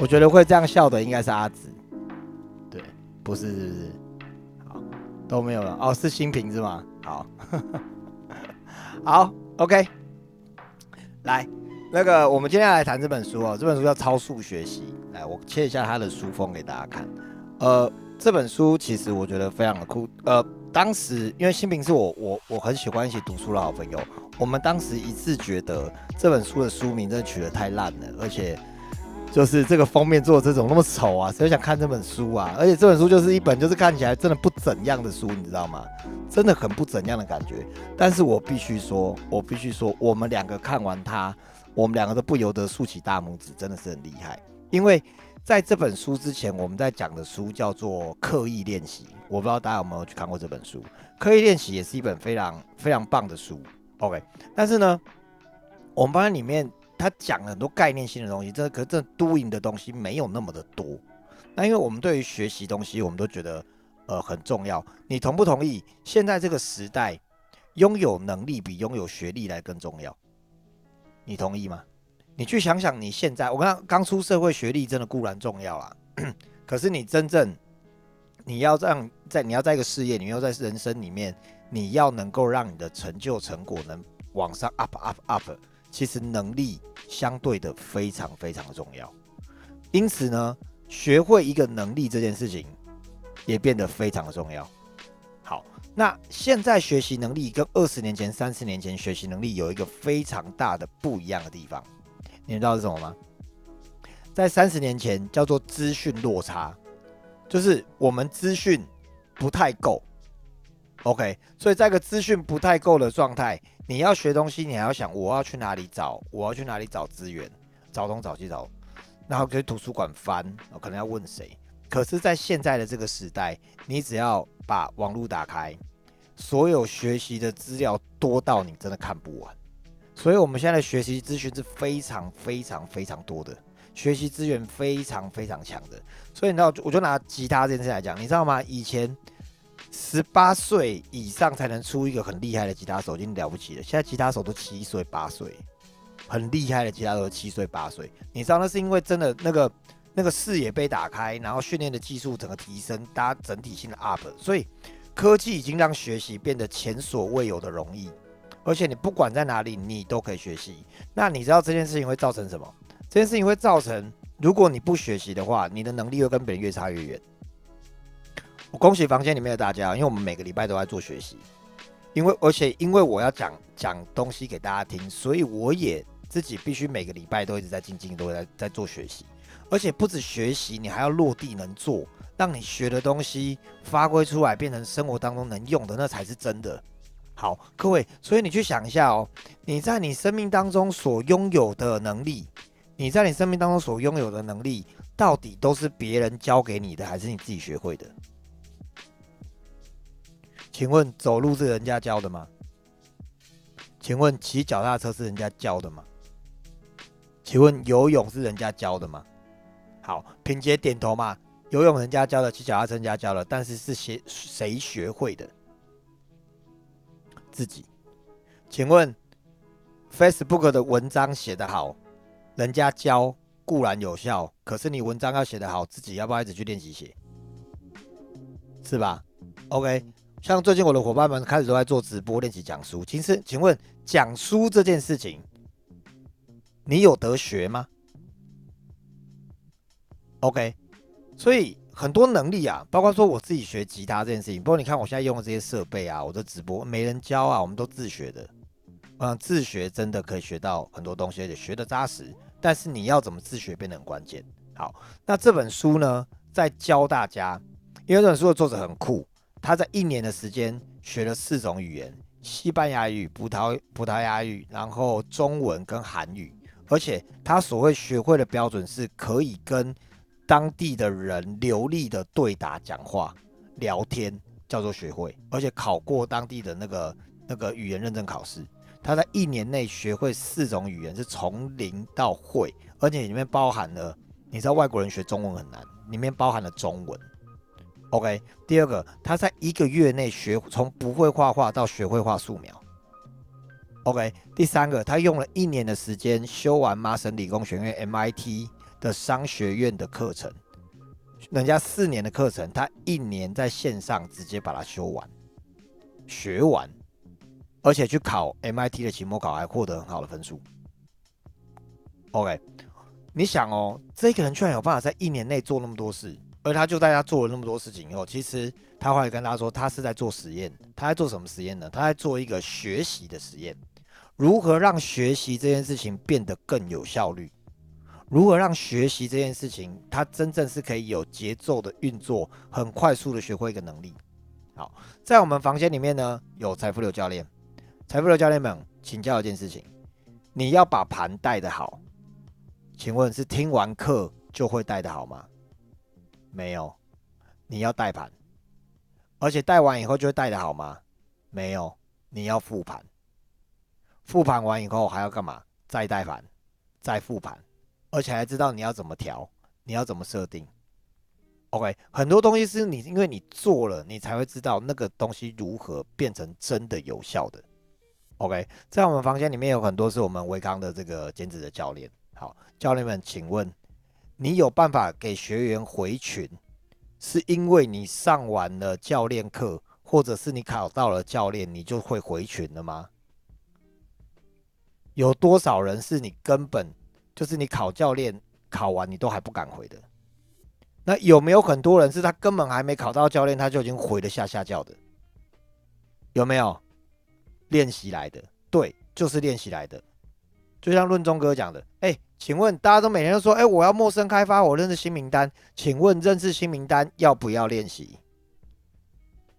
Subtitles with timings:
[0.00, 1.68] 我觉得会这样笑的应该是阿紫，
[2.70, 2.80] 对，
[3.24, 3.92] 不是是不是？
[4.68, 4.80] 好，
[5.26, 6.84] 都没有了哦，是新平是吗？
[7.04, 7.26] 好，
[9.04, 9.88] 好，OK，
[11.24, 11.44] 来，
[11.92, 17.08] 那个我们今天来谈这本书哦，这本书叫《超速学习》，来，我切一下它的书封给大家看。
[17.58, 17.90] 呃，
[18.20, 23.98] 这本书其实我觉得非常的酷，呃，当时因为新平是我我我很喜欢一起读书的好朋友，
[24.38, 28.56] 我们当时一致觉得这本书的书名真的取得太烂了，而且。
[29.30, 32.54] 就是这个封面做的这种那么丑啊，谁想看这本书啊？
[32.58, 35.84] 而且这本书就是一本就是看起来真的不怎样的书，你知道吗？
[36.28, 37.66] 真的很不怎样的感觉。
[37.96, 41.34] 但是我必须说， 我必须说，我们两个看完它，
[41.74, 44.38] 我们两个都不由得竖起大拇指，真的是很厉害。
[44.70, 45.00] 因为
[45.44, 50.80] 在这本书之前，我们在讲的书叫做《刻意练习》，我不知道大家有没有去看过这本书。
[51.18, 53.60] 《刻意练习》也是一本非常非常棒的书。
[53.98, 54.22] OK，
[54.56, 55.00] 但是呢，
[55.94, 56.68] 我们发现里面。
[56.98, 60.98] 他讲很多概念性的东西，这可这 doing 的东西没有那么的多。
[61.54, 63.64] 那因为我们对于学习东西，我们都觉得
[64.06, 64.84] 呃很重要。
[65.06, 65.82] 你同不同意？
[66.04, 67.18] 现在这个时代，
[67.74, 70.14] 拥有能力比拥有学历来更重要。
[71.24, 71.82] 你同意吗？
[72.36, 75.96] 你去想想，你现在我刚刚出社会，学历真的固然重要啊。
[76.66, 77.54] 可是你真正
[78.44, 81.34] 你要让在你要在一个事业，你要在人生里面，
[81.70, 85.42] 你要能够让你的成就成果能往上 up up up。
[85.90, 89.12] 其实能力相对的非常非常的重要，
[89.90, 90.56] 因此呢，
[90.88, 92.66] 学会一个能力这件事情
[93.46, 94.68] 也变得非常的重要。
[95.42, 101.82] 好，那现在学习能力跟二十年前、三十年前学习能力有一个非常大的不一样的地方，
[102.44, 103.14] 你知道是什么吗？
[104.34, 106.76] 在三十年前叫做资讯落差，
[107.48, 108.84] 就是我们资讯
[109.34, 110.02] 不太够。
[111.04, 113.60] OK，所以在一个资讯不太够的状态。
[113.86, 117.50] 你要学东西，你还要想我要去哪里找，我要去哪里找资源，
[117.90, 118.68] 找东找西找，
[119.26, 121.56] 然后去图书馆翻，我可能要问谁。
[121.88, 125.74] 可是，在现在的这个时代，你只要把网络打开，
[126.36, 129.56] 所有学习的资料多到你真的看不完。
[130.14, 133.56] 所以，我们现在的学习资讯是非常非常非常多的，
[133.94, 135.98] 学习资源非常非常强的。
[136.34, 138.62] 所以，你知道，我就拿吉他这件事来讲，你知道吗？
[138.64, 139.16] 以前。
[139.90, 143.82] 十八岁以上才能出一个很厉害的吉他手，已经了不起了。
[143.82, 145.56] 现在吉他手都七岁八岁，
[146.26, 148.12] 很厉害的吉他手七岁八岁。
[148.32, 149.70] 你知道那是因为真的那个
[150.14, 154.20] 那个视野被打开，然后训练的技术整个提升，大家整体性的 up。
[154.36, 154.66] 所以
[155.14, 158.10] 科技已经让学习变得前所未有的容易，
[158.64, 160.84] 而且你不管在哪里，你都可以学习。
[161.14, 162.74] 那你知道这件事情会造成什么？
[163.08, 167.20] 这件事情会造成，如果你不学习的话，你的能力会跟别人越差越远。
[168.70, 171.38] 我恭喜房间里面的大家，因为我们每个礼拜都在做学习，
[172.12, 179.24] 因为而且因为我要讲讲东西给大家听，所以我也自己必须每个礼拜都一直在静静都在在做学习，
[179.70, 182.04] 而且不止学习，你还要落地能做，
[182.36, 186.82] 让你学的东西发挥出来，变成生活当中能用的，那才是真的。
[187.34, 189.26] 好，各位，所以你去想一下哦，
[189.64, 192.46] 你在你生命当中所拥有的能力，
[192.96, 194.84] 你在你生命当中所拥有的能力，
[195.16, 198.06] 到底都是别人教给你的，还是你自己学会的？
[200.78, 202.46] 请问走路是人家教的吗？
[203.98, 206.04] 请问骑脚踏车是人家教的吗？
[207.42, 209.26] 请问游泳是人家教的吗？
[210.00, 211.36] 好，平姐点头嘛。
[211.70, 215.50] 游泳人家教的，骑脚踏车人家教的，但是是谁谁学会的？
[217.50, 217.84] 自己。
[218.70, 219.12] 请问
[220.16, 221.96] Facebook 的文章写得好，
[222.54, 223.34] 人家教
[223.64, 227.12] 固然有效，可是你文章要写得好，自己要不要一直去练习写？
[228.84, 229.24] 是吧
[229.70, 230.06] ？OK。
[230.40, 235.42] 像最近我的伙伴们开始都在做直播练习讲书，其实请问讲书这件事情，
[236.84, 237.86] 你有得学吗
[240.40, 240.74] ？OK，
[241.36, 248.48] 所以很多能力啊，包括说我自己学吉他这件事情，不过你看我现在用的这些设备啊，我的直播没人教啊，我们都自学的。
[249.18, 252.32] 嗯，自学真的可以学到很多东西，而且学的扎实。
[252.60, 254.44] 但是你要怎么自学变得很关键。
[254.74, 254.94] 好，
[255.26, 257.60] 那这本书呢，在教大家，
[258.06, 259.26] 因为这本书的作者很酷。
[259.60, 266.54] 他在一年的时间学了四种语言：西班牙语、葡萄葡萄牙语，然后中文跟韩语。
[266.88, 269.94] 而且他所谓学会的标准是可以跟
[270.46, 273.34] 当地的人流利的对答、讲话、
[273.76, 275.36] 聊天，叫做学会。
[275.50, 277.16] 而且考过当地的那个
[277.46, 278.64] 那个语言认证考试。
[279.02, 284.16] 他在一年内学会四种语言，是从零到会，而且里面包含了，
[284.50, 287.20] 你知道外国人学中文很难，里面包含了中文。
[288.10, 292.82] OK，第二个，他在一个月内学从不会画画到学会画素描。
[294.04, 298.68] OK，第三个，他用了一年的时间修完麻省理工学院 MIT
[298.98, 300.50] 的商学院的课程，
[301.50, 305.28] 人家四年的课程，他一年在线上直接把它修完、
[306.26, 306.88] 学完，
[307.82, 310.58] 而且去考 MIT 的期末考还获得很好的分数。
[312.30, 312.58] OK，
[313.34, 316.34] 你想哦，这个人居然有办法在一年内做那么多事，
[316.68, 320.72] 而他就在他做了那么多事情以后，其实他会跟大家说，他是在做实验。
[320.94, 321.88] 他在做什么实验呢？
[321.90, 323.76] 他在做一个学习的实验，
[324.36, 327.50] 如何让学习这件事情变得更有效率？
[328.28, 334.12] 如何让学习这件事情，它真正是可以有节奏的运作，很快速的学会一个能力。
[334.74, 334.92] 好，
[335.24, 337.46] 在我们房间里面呢，有财富流教练。
[338.06, 339.82] 财富流教练们，请教一件事情：
[340.52, 341.98] 你要把盘带得好，
[342.98, 345.44] 请问是听完课就会带得好吗？
[346.50, 346.94] 没有，
[347.66, 348.30] 你要带盘，
[349.38, 350.98] 而且带完以后就会带的好吗？
[351.50, 351.96] 没有，
[352.30, 353.04] 你要复盘。
[354.24, 355.62] 复盘完以后还要干嘛？
[355.86, 356.44] 再带盘，
[357.00, 357.58] 再复盘。
[358.10, 359.48] 而且还知道你要怎么调，
[359.84, 360.66] 你要怎么设定。
[361.70, 367.62] OK，很多东西是你因为你做了，你才会知道那个东西如何变成真的有效的。
[368.38, 372.10] OK，在我们房间里面有很多是我们维康的这个兼职的教练。
[372.34, 373.70] 好，教练们，请问
[374.40, 376.48] 你有办法给学员回群，
[377.18, 383.10] 是因为你上完了教练课，或者是你考到了教练，你就会回群了吗？
[385.14, 386.94] 有多少人是你根本？
[387.34, 388.40] 就是你考教练
[388.70, 390.00] 考完，你都还不敢回的。
[391.02, 394.94] 那有没有很多人是他根本还没考到教练，他就已经回了下下教的？
[396.34, 396.80] 有没有
[397.70, 398.40] 练习来的？
[398.70, 400.00] 对，就是练习来的。
[400.80, 405.50] 就像论中哥讲的，哎，请问大家都每天都说，哎，我要陌生开发，我认识新名单。
[405.74, 408.20] 请问认识新名单要不要练习？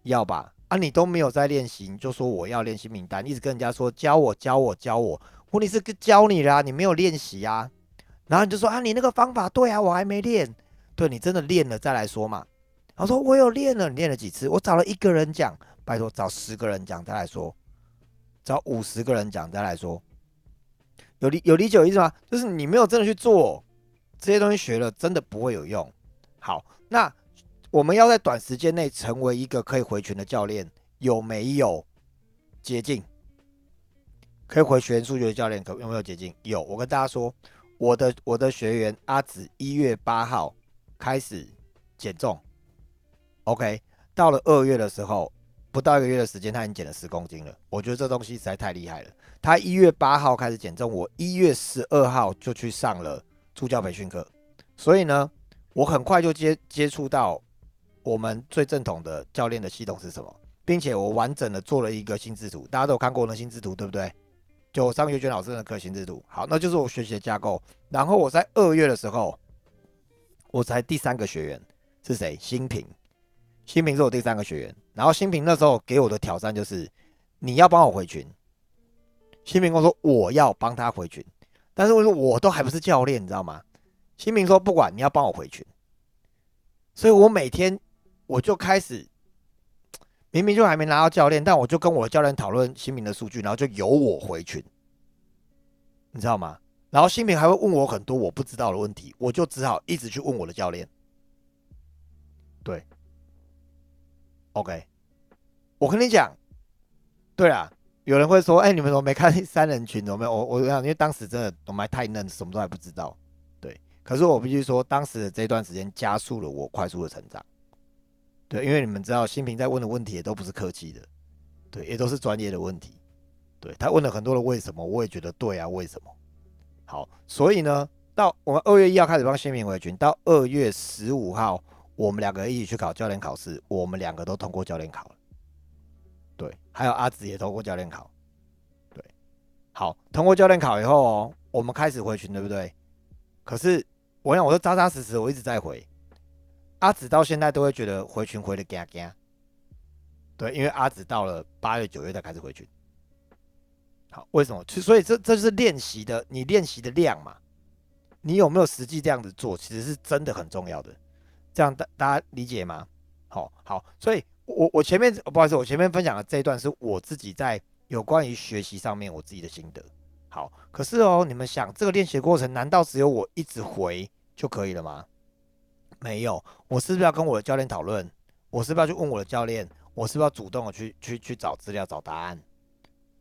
[0.03, 0.53] 要吧？
[0.69, 5.21] 啊，你都没有在练习，你就说我要练新名单，一直跟人家说教我教我教我。
[5.51, 7.69] 问题是教你啦，你没有练习啊，
[8.27, 10.55] 然后你就说啊，你那个方法对啊，我还没练，
[10.95, 12.45] 对你真的练了再来说嘛。
[12.95, 14.47] 然后说我有练了，你练了几次？
[14.47, 17.53] 我找了一个人讲，拜托找十个人讲再来说，
[18.43, 20.01] 找五十个人讲再来说，
[21.19, 22.11] 有理有理解有意思吗？
[22.29, 23.63] 就是你没有真的去做
[24.17, 25.91] 这些东西，学了真的不会有用。
[26.39, 27.13] 好，那
[27.71, 30.69] 我们要在短时间内成为一个可以回群的教练，
[30.99, 31.85] 有没有
[32.61, 33.03] 捷径？
[34.47, 36.33] 可以回学员数学教练，可有没有捷径？
[36.43, 37.33] 有，我跟大家说，
[37.77, 40.55] 我的我的学员阿紫一月八号
[40.97, 41.47] 开始
[41.97, 42.39] 减重
[43.43, 43.79] ，OK，
[44.15, 45.31] 到了二月的时候，
[45.71, 47.55] 不到一个月的时间，他已经减了十公斤了。
[47.69, 49.11] 我觉得这东西实在太厉害了。
[49.41, 53.23] 他一月八号开始减重，我一月十二号就去上了
[53.55, 54.25] 助教培训课，
[54.75, 55.29] 所以呢，
[55.73, 57.41] 我很快就接接触到
[58.03, 64.11] 我们最正统的教练的系统是什么，并且我完整的做了一个心智图，大家都有看过那心智图，对不对？
[64.71, 67.61] 就张学娟老师的课心智图，好，那就是我学习的架构。
[67.89, 69.37] 然后我在二月的时候，
[70.51, 71.61] 我才第三个学员
[72.05, 72.37] 是谁？
[72.39, 72.85] 新平，
[73.65, 74.75] 新平是我第三个学员。
[74.93, 76.87] 然后新平那时候给我的挑战就是，
[77.39, 78.27] 你要帮我回群。
[79.49, 81.25] 新民工说我要帮他回群，
[81.73, 83.63] 但是我说我都还不是教练，你知道吗？
[84.15, 85.65] 新民说不管你要帮我回群，
[86.93, 87.79] 所以我每天
[88.27, 89.07] 我就开始。
[90.29, 94.63] 明明就还没拿到教练，但我就跟我的教练讨论新民的数据，然后就由我回群，
[96.11, 96.59] 你知道吗？
[96.91, 100.87] 然后新民还会问我很多我不知道的问题，我就只好一直去问我的教练。
[102.63, 102.85] 对
[104.53, 104.85] ，OK，
[105.79, 106.31] 我跟你讲，
[107.35, 107.67] 对啊，
[108.09, 110.03] 有人会说，哎，你们怎么没看三人群？
[110.07, 110.35] 有没有？
[110.35, 113.15] 我我讲，因为当时真的我们太嫩，什么都还不知道。
[113.61, 117.45] 对，可是我必须说，当时的这段时间加速了我快速的成长。
[118.47, 120.99] 对，因为你们知道，新平在问的问题也都不是客气的，
[121.69, 122.93] 对，也都是专业的问题。
[123.59, 126.11] 对他问了很多的为什么，我也觉得对啊，为什么？
[126.85, 131.63] 好，所以呢，到我们二月一号开始帮新平回群，到二月十五号，
[131.95, 135.11] 我们两个一起去考教练考试，我们两个都通过教练考了。
[136.39, 138.09] 对，还有阿紫也通过教练考。
[138.93, 139.03] 对，
[139.73, 142.73] 好，通过教练考以后哦，我们开始回群，对不对？
[143.43, 143.85] 可是
[144.21, 145.85] 我想，我说扎扎实实，我一直在回。
[146.79, 149.13] 阿紫到现在都会觉得回群回的嘎嘎，
[150.37, 152.65] 对，因为阿紫到了八月九月才开始回群。
[154.09, 154.63] 好，为什么？
[154.69, 157.35] 所以这这就是练习的，你练习的量嘛，
[158.21, 160.95] 你有没有实际这样子做，其实是真的很重要的。
[161.53, 162.87] 这样大大家理解吗？
[163.27, 169.83] 好好，所以我我前面不好意思，我前面分享的这一段是我自己在有关于学习上面我自己的心得。
[170.27, 175.05] 好，可是哦，你们想这个练习过程，难道只有我一直回就可以了吗？
[175.99, 178.09] 没有，我是不是要跟我的教练讨论？
[178.49, 179.67] 我是不是要去问我的教练？
[179.93, 182.39] 我是不是要主动的去去去找资料、找答案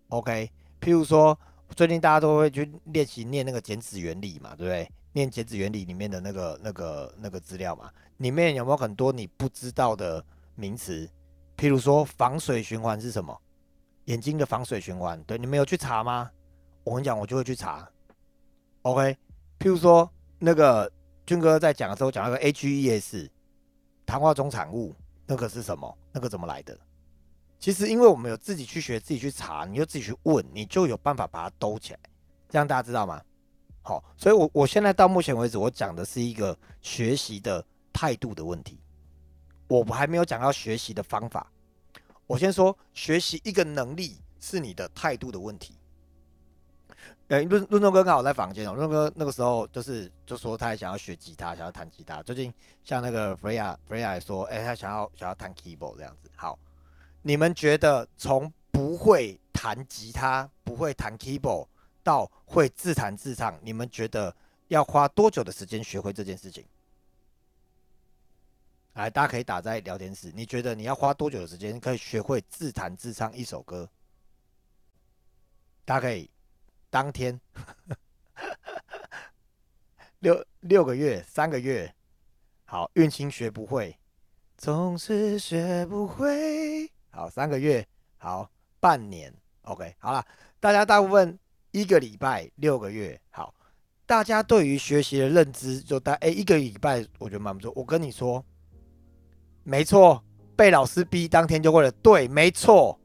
[0.09, 1.39] ？OK，譬如说，
[1.75, 4.91] 最近大家都会去练习念那个减脂原理嘛，对不对？
[5.13, 7.91] 念减脂原理里面的那个、那个、那个资料嘛？
[8.19, 11.09] 里面有没有很多你不知道的名词？
[11.59, 13.39] 譬如说防水循环是什么？
[14.05, 16.31] 眼睛的防水循环，对，你们有去查吗？
[16.85, 17.87] 我跟你讲，我就会去查。
[18.83, 19.15] OK，
[19.59, 20.91] 譬如说那个
[21.27, 23.29] 俊哥在讲的时候讲那个 HES，
[24.07, 24.95] 糖化中产物，
[25.27, 25.99] 那个是什么？
[26.13, 26.79] 那个怎么来的？
[27.59, 31.99] 其实因为我们有自己去学、自己去查，你就自己去问，你就有办法把它兜起来。
[32.49, 33.21] 这样大家知道吗？
[33.83, 37.63] 好，所以，我我现在到目前为止，我讲的是一个学习的
[37.93, 38.81] 态度的问题，
[39.69, 41.47] 我还没有讲到学习的方法。
[42.27, 45.75] 我先说，学习一个能力是你的态度的问题。
[47.29, 52.23] 哎，润润东哥刚好在房间哦，论中哥那个时候就是就说他也想要学吉他，想要弹吉他。
[52.23, 56.31] 最近像那个 Freya Freya 说，哎，他想要想要弹 keyboard 这样子。
[56.35, 56.59] 好，
[57.23, 61.67] 你们觉得从不会弹吉他、不会弹 keyboard？
[62.03, 64.35] 到会自弹自唱，你们觉得
[64.69, 66.65] 要花多久的时间学会这件事情？
[68.99, 70.33] 来，大家可以打在聊天室。
[70.35, 73.89] 你觉得你要花多久的时间可以学会自弹自唱一首歌？
[75.85, 76.29] 大家可以
[76.91, 77.41] 当天
[80.19, 81.95] 六六个月、三个月。
[82.65, 83.97] 好，运清学不会，
[84.57, 86.91] 总是学不会。
[87.11, 87.87] 好，三个月。
[88.17, 88.51] 好，
[88.81, 89.33] 半年。
[89.63, 90.27] OK，好了，
[90.59, 91.39] 大家大部分。
[91.71, 93.55] 一个礼拜六个月，好，
[94.07, 97.71] 大家对于学习的认知就大哎，一个礼拜我觉得蛮不错。
[97.77, 98.45] 我跟你说，
[99.69, 100.25] 没错，
[100.57, 101.91] 被老师逼当天就会了。
[101.91, 102.99] 对，没错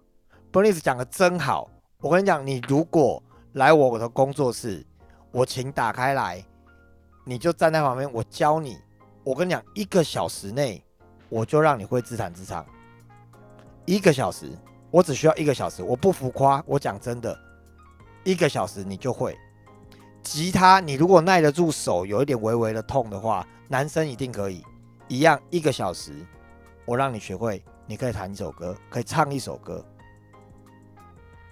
[0.49, 1.69] b e r n i c e 讲的真好。
[1.99, 4.81] 我跟你讲，你如果来我的工作室，
[5.31, 6.41] 我请打开来，
[7.25, 8.77] 你就站在旁边，我教你。
[9.25, 10.81] 我跟你讲，一个小时内
[11.27, 12.65] 我就让你会自弹自唱。
[13.83, 14.49] 一个小时，
[14.89, 17.37] 我只需要一个小时，我不浮夸，我讲真的。
[18.23, 19.37] 一个小时你就会
[20.21, 24.63] 吉他，你如果耐得住手，有一点微微的痛的话，男生一定可以。
[25.09, 26.13] 一样一个小时，
[26.85, 29.83] 我让你学会，你可以弹一首歌，可以唱一首歌。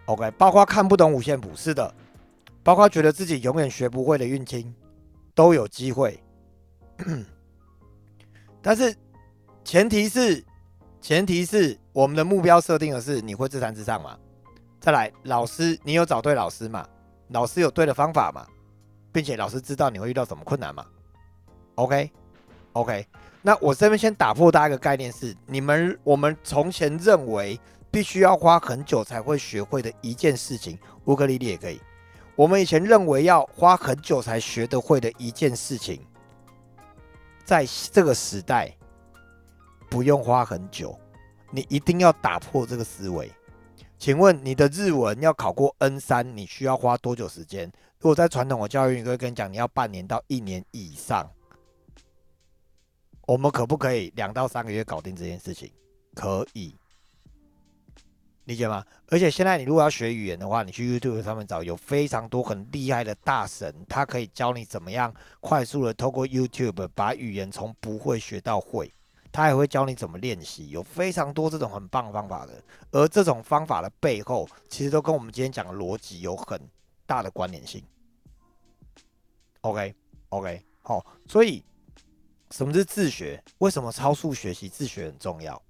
[0.06, 1.94] OK，包括看不懂五线谱，是的，
[2.64, 4.74] 包括觉得自己永远学不会的运清，
[5.34, 6.22] 都有机会。
[8.62, 8.96] 但是
[9.64, 10.44] 前提是，
[11.00, 14.18] 前提是我们的目标设定的是你会自弹自唱吗？
[14.80, 16.88] 再来，老师，你有找对老师吗？
[17.30, 18.46] 老师有对的方法吗？
[19.14, 20.86] 并且老师知道你会遇到什么困难吗
[21.76, 23.08] ？OK，OK，
[23.42, 31.82] 那我这边先打破大家一个概念是，你们我们从前认为必须要花很久才会学会的一件事情，乌克丽丽也可以。
[32.36, 36.00] 我们以前认为要花很久才学得会的一件事情，
[37.44, 38.72] 在这个时代
[39.90, 40.98] 不用花很久，
[41.50, 43.32] 你一定要打破这个思维。
[43.98, 47.66] 请问你的日文要考过 N 三，你需要花多久时间？
[48.00, 51.30] 如果在传统的教育，你会跟你讲，你要半年到一年以上。
[53.32, 55.72] 我们可不可以两到三个月搞定这件事情？
[56.14, 56.76] 可以，
[58.44, 58.84] 理解吗？
[59.08, 68.92] 而且现在你如果要学语言的话，你去 YouTube 上面找，有非常多很厉害的大神，他可以教你怎么样快速的透过 YouTube 把语言从不会学到会。
[69.32, 72.62] 他也会教你怎么练习，有非常多这种很棒方法的。
[72.92, 76.60] 而这种方法的背后，其实都跟我们今天讲的逻辑有很
[77.06, 77.82] 大的关联性。
[79.62, 81.64] OK，OK，好，所以
[82.52, 83.44] 什么是自学？
[83.58, 85.62] 为什么超速学习自学很重要？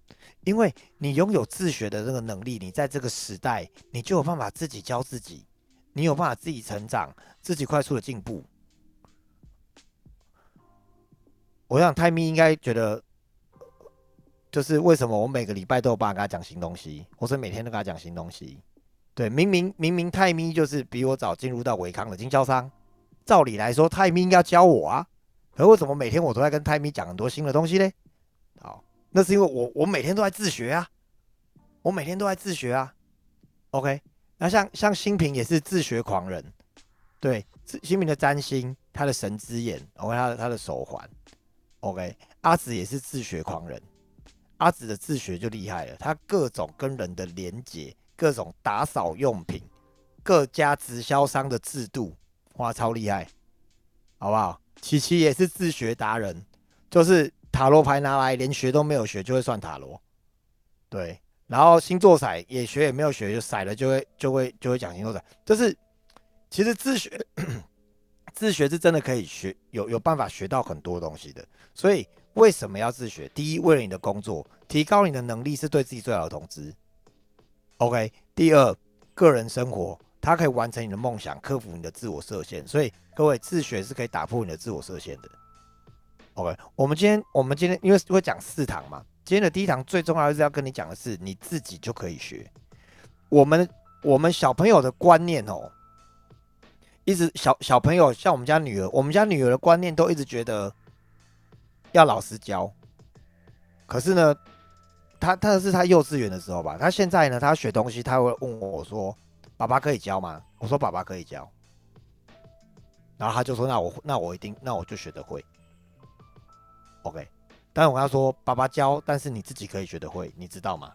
[0.44, 5.46] 因为你拥有自学的这个能力，你在这个时代，你就有办法自己教自己，
[5.94, 8.44] 你有办法自己成长，自己快速的进步。
[11.68, 13.02] 我想泰咪应该觉得。
[14.52, 18.60] 就是为什么我每个礼拜都有办法跟他讲新东西，或者每天都跟他讲新东西。
[19.14, 22.70] 对，明明明明泰咪就是比我早进入到维康的经销商，
[23.24, 25.08] 照理来说泰咪应该教我啊，
[25.55, 27.91] 可为什么每天我都在跟泰米讲很多新的东西呢？
[28.60, 30.88] 好，那是因为我我每天都在自学啊，
[31.81, 32.93] 我每天都在自学啊。
[33.72, 34.01] OK，
[34.38, 36.43] 那像像新平也是自学狂人，
[37.20, 37.46] 对，
[37.84, 41.10] 新平的占星，他的神之眼，OK，他的他的手环
[41.81, 43.81] ，OK，阿紫也是自学狂人。
[44.58, 49.62] 阿紫的自学就厉害了，他各种跟人的连接，各种打扫用品，
[50.22, 52.15] 各家直销商的制度，
[52.58, 53.27] 哇，超厉害，
[54.20, 54.62] 好不好？
[54.82, 56.44] 琪琪也是自学达人，
[56.90, 60.02] 就是塔罗牌拿来连学都没有学就会算塔罗，
[60.90, 65.78] 对，然后星座骰也学也没有学就骰了就会就会就会讲星座骰，就是
[66.50, 67.26] 其实自学
[68.34, 72.08] 自学是真的可以学，有有办法学到很多东西的，所以。
[72.36, 73.30] 为什么要自学？
[73.36, 76.74] 第一，为了你的工作，提高你的能力是对自己最好的投资。
[77.76, 78.10] OK。
[78.34, 78.74] 第二，
[79.14, 82.66] 个人生活，它可以完成你的梦想，克服你的自我设限。
[82.68, 85.30] 所以各位自学是可以打破你的自我设限的。
[86.36, 92.50] OK，我们今天我们今天因为会讲四堂嘛，今天的第一堂最重要的是要跟你讲的是你自己就可以学。
[93.30, 93.68] 我们
[94.04, 95.70] 我们小朋友的观念哦，
[97.04, 100.74] 一直小小朋友像我们家女儿，我们家女儿的观念都一直觉得
[101.92, 102.72] 要老师教。
[103.86, 104.34] 可是呢，
[105.20, 109.16] 他他是他幼稚园的时候吧，他现在呢，他学东西他会问我说
[109.62, 111.48] ：“爸爸可以教吗？”我说：“爸爸可以教。”
[113.15, 115.46] 然后他就说：“那我那我一定那我就学得会。”
[117.06, 117.27] OK，
[117.72, 120.91] 但是我跟他说：“爸爸教，但是你自己可以学得会，你知道吗？”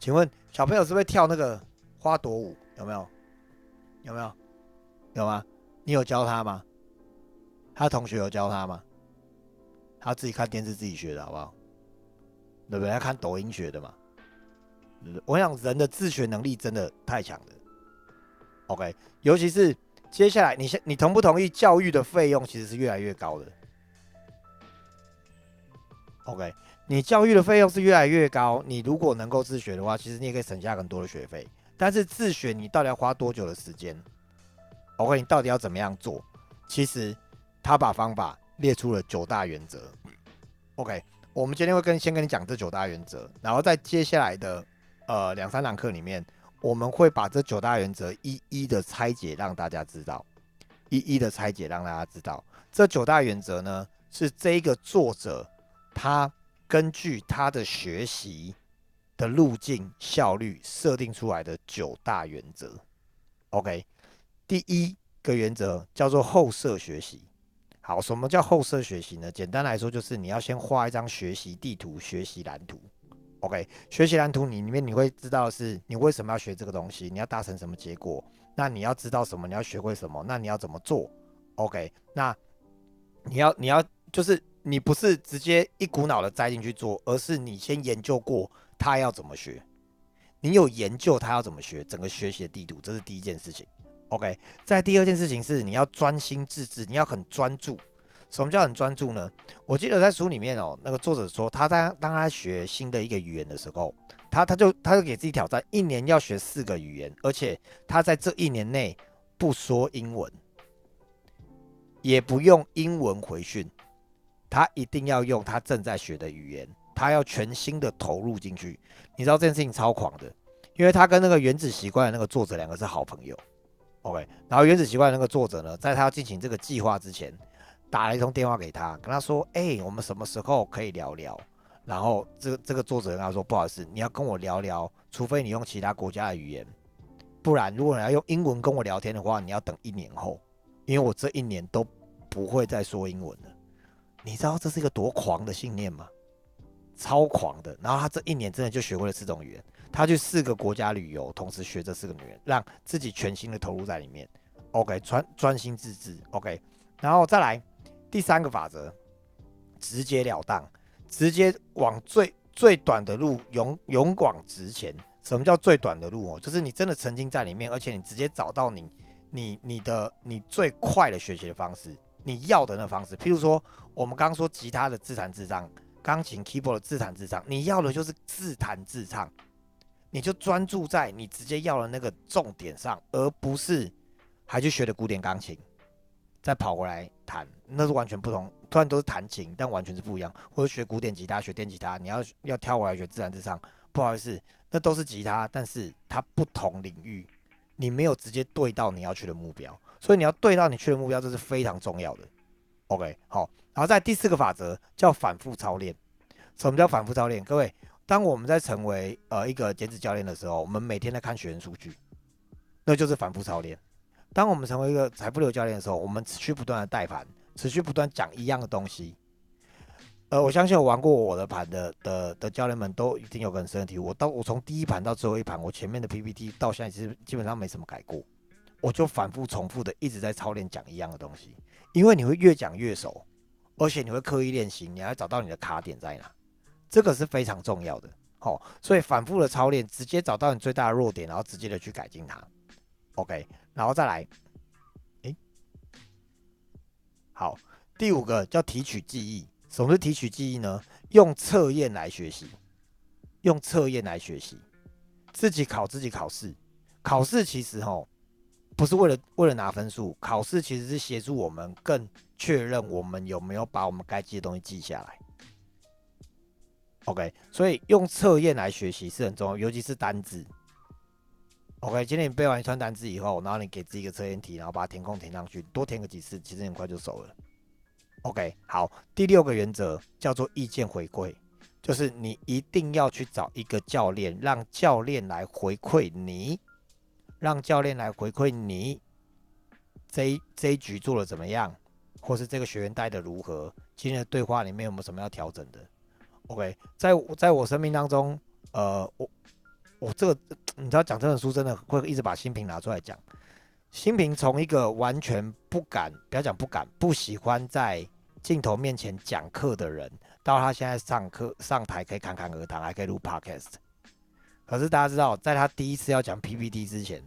[0.00, 1.62] 请问小朋友是会跳那个
[1.96, 2.56] 花朵舞？
[2.76, 3.06] 有没有？
[4.02, 4.32] 有没有？
[5.12, 5.44] 有吗？
[5.84, 6.60] 你有教他吗？
[7.72, 8.82] 他同学有教他吗？
[10.00, 11.54] 他自己看电视自己学的好不好？
[12.68, 12.92] 对不对？
[12.92, 13.94] 要看抖音学的嘛。
[15.24, 17.52] 我想人的自学能力真的太强了。
[18.72, 19.76] OK，尤其是
[20.10, 23.46] 接下来，你先，你同不同意教育的费用其实是越来越高的
[26.24, 26.54] ？OK。
[26.88, 31.46] 你教育的费用是越来越高，你如果能够自学的话，其实你也可以省下很多的学费。
[31.76, 33.98] 但是自学你到底要花多久的时间
[34.96, 36.22] ？OK，你到底要怎么样做？
[36.68, 37.16] 其实
[37.62, 39.80] 他把方法列出了九大原则。
[40.76, 41.02] OK，
[41.32, 44.62] 我们今天会跟先跟你讲这九大原则，然后在接下来的
[45.06, 46.22] 呃两三堂课里面，
[46.62, 50.24] 我们会把这九大原则一一的拆解，让大家知道，
[50.88, 52.42] 一一的拆解让大家知道，
[52.72, 55.46] 这九大原则呢是这个作者
[55.94, 56.32] 他。
[56.68, 58.54] 根据他的学习
[59.14, 62.74] 的路径效率设定出来的九大原则
[63.50, 63.84] ，OK，
[64.48, 67.20] 第一个原则叫做后设学习。
[67.82, 69.30] 好，什么叫后设学习呢？
[69.30, 72.80] 简单来说，就是你要先画一张学习地图、学习蓝图。
[73.42, 78.24] OK，学习蓝图你里面你会知道是你为什么要学这个东西，你要达成什么结果，
[78.56, 81.08] 那你要知道什么，你要学会什么，那你要怎么做
[81.54, 82.36] ？OK，那
[83.24, 84.42] 你要你要就是。
[84.64, 89.60] 你不是直接一股脑的栽进去做，而是你先研究过他要怎么学，
[90.38, 93.66] 你有研究他要怎么学，整个学习的地图，这是第一件事情。
[94.10, 97.76] OK，在第二件事情是你要专心致志，你要很专注。
[98.32, 99.30] 什么叫很专注呢？
[99.66, 103.94] 我记得在书里面哦，那个作者说他在当他学新的一个语言的时候，
[104.30, 108.96] 他他就他就给自己挑战，一年要学四个语言，而且他在这一年内
[109.36, 110.32] 不说英文，
[112.00, 113.70] 也不用英文回讯。
[114.48, 118.78] 他一定要用他正在学的语言，他要全心的投入进去。
[119.16, 120.24] 你知道这件事情超狂的，
[120.76, 123.38] 因为他跟那个原子习惯的那个作者两个是好朋友。
[124.02, 127.32] OK，然后原子习惯那个作者呢，在他要进行这个计划之前，
[127.92, 131.38] 打了一通电话给他，跟他说：“哎，我们什么时候可以聊聊？”
[131.84, 136.66] 然后这这个作者跟他说：“不好意思，你要跟我聊聊，除非你用其他国家的语言，
[137.42, 140.40] 不然如果你要用英文跟我聊天的话，你要等一年后，
[140.86, 141.86] 因为我这一年都
[142.30, 143.50] 不会再说英文了。”
[144.24, 146.08] 你知道这是一个多狂的信念吗？
[146.96, 147.76] 超狂的。
[147.82, 154.26] 然后他这一年真的就学会了四种语言，他去四个国家旅游，同时学这四个语言，让自己全心的投入在里面。
[154.70, 156.16] OK，专专心致志。
[156.30, 156.58] OK，
[157.00, 157.62] 然后再来
[158.12, 158.94] 第三个法则，
[159.80, 160.70] 直截了当，
[161.08, 164.94] 直接往最最短的路勇勇往直前。
[165.22, 166.38] 什么叫最短的路哦？
[166.38, 168.92] 就是你真的曾经在里面，而且你直接找到你
[169.30, 171.96] 你你的你最快的学习的方式。
[172.22, 175.68] 你要的那方式，譬如说，我们刚刚说吉他的自弹自唱，
[176.02, 179.32] 钢琴 keyboard 的自弹自唱，你要的就是自弹自唱，
[180.10, 183.90] 你就专注在你直接要的那个重点上，而不是
[184.44, 185.58] 还去学的古典钢琴，
[186.42, 188.52] 再跑过来弹，那是完全不同。
[188.68, 190.30] 突然都是弹琴，但完全是不一样。
[190.50, 193.58] 或者学古典吉他，学电吉他，你要要跳过来学自然之唱，
[193.90, 194.38] 不好意思，
[194.70, 197.26] 那都是吉他，但是它不同领域，
[197.76, 199.78] 你没有直接对到你要去的目标。
[199.98, 202.28] 所以你要对到你去的目标，这是非常重要的。
[202.88, 205.94] OK，好，然后在第四个法则叫反复操练。
[206.56, 207.42] 什么叫反复操练？
[207.42, 211.96] 各位，当我们在成为呃一个减脂教练的时候，我们每天在看学员数据，
[212.84, 213.78] 那就是反复操练。
[214.32, 219.14] 当我们成为一个财富流教练的时候，我们持续不断的带盘，持续不断讲一样的东西。
[220.30, 224.06] 呃，我相信我玩过我的盘的的的教练们都一定有个很深的体悟。
[224.06, 228.22] 我到我从第一盘到最后一盘，我前面的 PPT 到现在其实基本上没什么改过。
[228.80, 231.54] 我就反复重复的一直在操练讲一样的东西，
[231.92, 233.24] 因为你会越讲越熟，
[233.76, 236.28] 而且你会刻意练习，你要找到你的卡点在哪，
[236.88, 238.08] 这个是非常重要的。
[238.38, 242.42] 好，所以反复的操练，直接找到你最大的弱点，然后直接的去改进它。
[243.14, 244.26] OK，然后再来，
[245.22, 245.36] 诶，
[247.32, 247.56] 好，
[247.98, 249.46] 第五个叫提取记忆。
[249.68, 250.82] 什么是提取记忆呢？
[251.10, 252.46] 用测验来学习，
[253.42, 254.58] 用测验来学习，
[255.32, 256.54] 自己考自己考试。
[257.02, 258.08] 考试其实吼。
[258.74, 265.18] 不是为了为了拿分数，考试其实是协助我们更确认我们有没有把我们该记的东西记下来。
[267.04, 270.42] OK，所以用测验来学习是很重要，尤其是单字。
[271.82, 277.34] OK，今天你背完一串单词以后，然后你给自己一个测验题，然后把它填空填上去，多填个几次，其实很快就熟了。
[278.22, 281.34] OK，好，第六个原则叫做意见回馈，
[281.82, 286.60] 就是你一定要去找一个教练，让教练来回馈你，
[287.40, 289.00] 让教练来回馈你
[290.06, 291.74] 这一这一局做的怎么样，
[292.20, 295.80] 或是这个学员带的如何，今天的对话里面有没有什么要调整的
[296.46, 298.38] ？OK，在在我生命当中，
[298.70, 299.28] 呃，我
[300.02, 300.36] 我这个
[300.74, 303.16] 你知道讲这本书真的会一直把新品拿出来讲。
[303.92, 308.04] 新平从一个完全不敢，不要讲不敢，不喜欢在
[308.42, 310.10] 镜头面前讲课的人，
[310.42, 313.74] 到他现在上课上台可以侃侃而谈，还可以录 podcast。
[314.66, 317.22] 可是大家知道，在他第一次要讲 PPT 之前，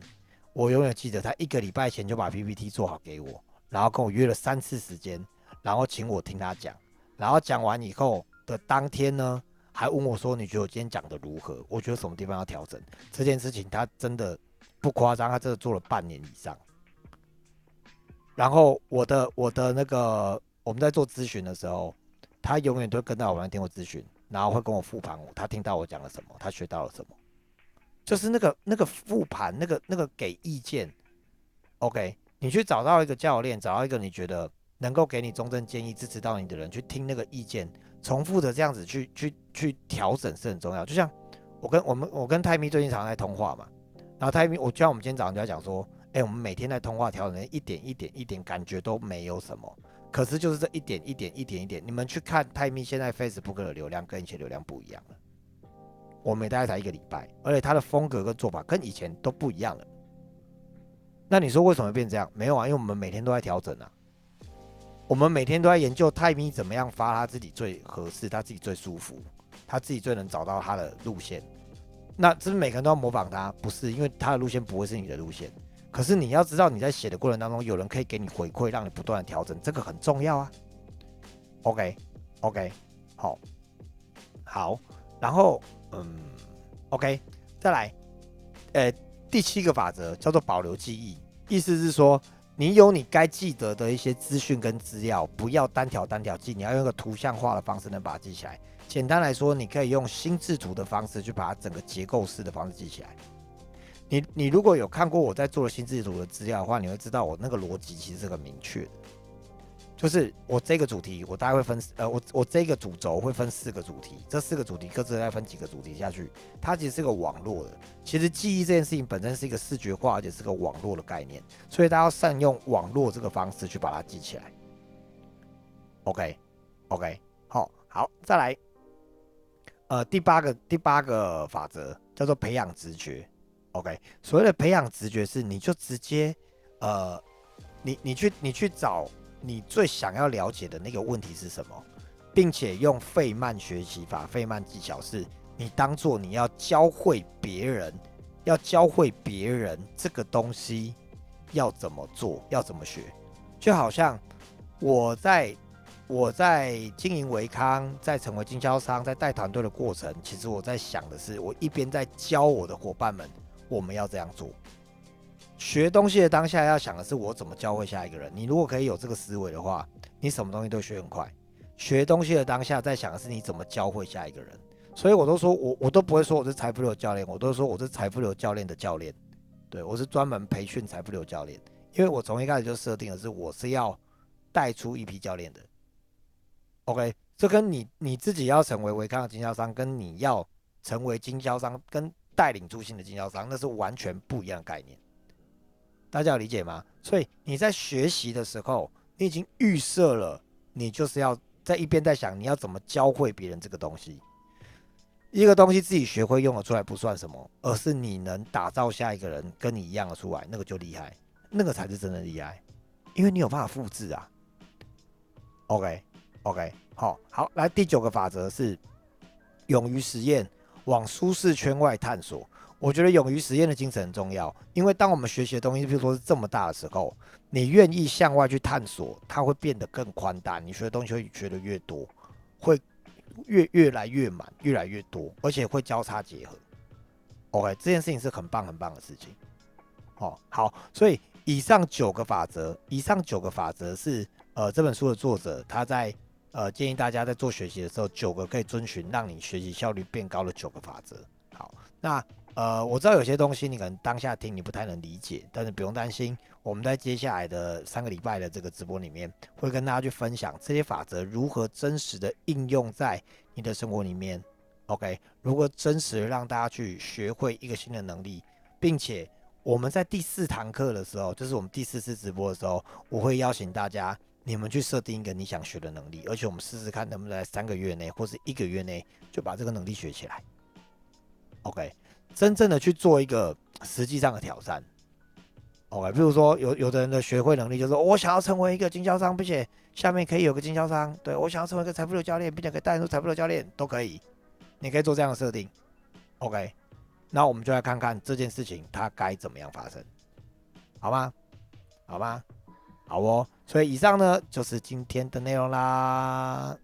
[0.51, 5.25] 我永远记得他一个礼拜前就把 PPT 做好给我，然后跟我约了三次时间，
[5.61, 6.75] 然后请我听他讲，
[7.15, 9.41] 然后讲完以后的当天呢，
[9.75, 11.63] 还问我说：“你觉得我今天讲的如何？
[11.69, 14.35] 我觉得什么地方要调整？”这件事情他真的。
[14.81, 16.55] 不夸张，他真的做了半年以上。
[18.35, 21.95] 然后我的我的那个我们在做咨询的时候，
[22.39, 27.15] 他永远都跟在我旁边听我咨询，然后会跟我复盘，他听到我讲了什么，他学到了什么，
[28.03, 30.87] 就是那个那个复盘，那个那个给意见。
[31.79, 37.67] OK，你去找到一个教练，找到一个你觉得能够给你中正建议、支持到你的人，去听那个意见，
[38.03, 40.85] 重复的这样子去去去调整是很重要。
[40.85, 41.09] 就像
[41.61, 43.65] 我跟我们我跟泰咪最近常在通话嘛。
[44.19, 49.77] 然后他因我就像我们今天早上就在讲说，哎，我们每天在通话调整一点一点一点，感觉都没有什么。
[50.11, 55.15] 可是就是这一点一点一点一点，你们去看泰咪现在 Facebook 的流量跟以前流量不一样了。
[56.23, 59.85] 我们大概才一个礼拜，而且他的风格跟做法跟以前都不一样了。
[61.27, 62.31] 那你说为什么变这样？
[62.33, 63.91] 没有啊，因为我们每天都在调整啊。
[65.07, 69.21] 我们每天都在研究泰咪怎么样发他自己最合适，他自己最舒服，
[69.67, 71.41] 他自己最能找到他的路线。
[72.17, 73.51] 那是不是每个人都要模仿他？
[73.61, 75.51] 不是，因为他的路线不会是你的路线。
[75.91, 80.51] 可是你要知道，你在写的过程当中，有人可以给你回馈，让你不断的调整，这个很重要啊。
[81.63, 82.71] OK，OK，
[83.15, 83.39] 好，
[84.43, 84.79] 好，
[85.19, 86.15] 然后嗯
[86.89, 87.19] ，OK，
[87.59, 87.93] 再来，
[88.73, 88.91] 呃，
[89.31, 92.21] 第七个法则叫做保留记忆，意思是说，
[92.55, 98.59] 你有你该记得的一些资讯跟资料，不要单条单条记，你要用个图像化的方式能把它记起来。
[98.87, 103.15] 简单来说，你可以用心智图的方式去把它整个结构式的方式记起来。
[104.07, 108.91] 你你如果有看过我在做的心智图的资料的话，你会知道我那个逻辑其实是很明确的。
[109.97, 116.29] 就是我这个主题，我大概会分呃，我我这个主轴会分四个主题，这四个主题各自再分几个主题下去，
[116.61, 117.77] 它其实是个网络的。
[118.03, 124.43] 其实记忆这件事情本身是一个视觉化，而且是个网络的概念，所以大家要善用网络这个方式去把它记起来。
[126.03, 126.37] OK
[126.89, 128.64] OK，好好再来。
[129.87, 133.27] 呃，第八个第八个法则叫做培养直觉。
[133.73, 136.35] OK，所谓的培养直觉是，你就直接
[136.79, 137.21] 呃，
[137.83, 139.07] 你你去你去找
[139.41, 141.83] 你最想要了解的那个问题是什么，
[142.33, 145.23] 并且用费曼学习法、费曼技巧，是
[145.55, 147.93] 你当做你要教会别人，
[148.43, 150.95] 要教会别人这个东西
[151.51, 153.03] 要怎么做，要怎么学，
[153.59, 154.19] 就好像
[154.79, 155.55] 我在。
[156.07, 163.27] 我在经营维康，在成为经销商，在带团队的过程，其实我在想的是，我一边在教我的伙伴们，
[163.67, 164.51] 我们要这样做。
[165.57, 168.31] 学东西的当下要想的是，我怎么教会下一个人。
[168.35, 169.87] 你如果可以有这个思维的话，
[170.19, 171.27] 你什么东西都学很快。
[171.75, 174.51] 学东西的当下在想的是，你怎么教会下一个人。
[174.93, 179.11] 所以我都说我我都不会说我是财富流教练，我都说我是财富流教练的教练。
[179.69, 181.59] 对我是专门培训财富流教练，
[181.93, 183.97] 因为我从一开始就设定的是，我是要
[184.51, 185.59] 带出一批教练的。
[186.85, 190.47] OK，这跟你你自己要成为维康的经销商，跟你要
[190.83, 194.97] 成为经销商，跟带领出新的经销商，那是完全不一样的概念。
[196.11, 196.85] 大家有理解吗？
[197.01, 200.39] 所以你在学习的时候，你已经预设了，
[200.73, 204.21] 你就是要在一边在想你要怎么教会别人这个东西。
[205.31, 211.17] 一个东西自己学会用了出来不算什么，而是你能打造下一个人跟你一样的出来，那个就厉害，
[211.49, 212.61] 那个才是真的厉害，
[213.15, 214.29] 因为你有办法复制啊。
[215.67, 216.03] OK。
[216.45, 218.77] OK，好，好，来第九个法则是
[219.65, 220.47] 勇于实验，
[220.83, 222.47] 往舒适圈外探索。
[222.77, 227.15] 我觉得勇于实验的精神很重要，因为当我们学习的东西，比如说是这么大的时候，
[227.49, 230.59] 你愿意向外去探索，它会变得更宽大。
[230.59, 232.07] 你学的东西会学的越多，
[232.59, 232.79] 会
[233.47, 236.55] 越越来越满，越来越多，而且会交叉结合。
[237.51, 239.33] OK，这件事情是很棒很棒的事情。
[240.19, 246.13] 哦，好，所以以上九个法则，以上九个法则是呃这本书的作者他在
[246.55, 251.17] 呃建议大家在做学习的时候，九个可以遵循让你学习效率变高的九个法则。
[251.53, 263.21] 好，那呃我知道有些东西你可能当下听你不太能理解，但是不用担心，我们在接下来的三个礼拜的这个直播里面，会跟大家去分享这些法则如何真实的应用在
[263.53, 264.41] 你的生活里面。
[264.85, 268.41] OK，如果真实的让大家去学会一个新的能力，
[268.79, 269.29] 并且
[269.63, 280.39] 我们在第四堂课的时候，就是我们第四次直播的时候，我会邀请大家，你们去设定一个你想学的能力，而且我们试试看能不能在三个月内或是一个月内就把这个能力学起来。
[281.63, 281.91] OK，
[282.35, 284.83] 真正的去做一个实际上的挑战。
[285.89, 294.21] OK，比如说有有的人的学会能力就是我想要成为一个经销商，并且下面可以有个经销商，对我想要成为一个财富流教练，并且可以带出财富流教练都可以。
[294.77, 295.67] 你可以做这样的设定
[296.37, 296.71] ，OK，
[297.31, 300.03] 那我们就来看看这件事情它该怎么样发生，
[300.99, 301.33] 好吗？
[302.05, 302.43] 好吗？
[303.07, 306.75] 好哦，所以以上呢就是今天的内容啦。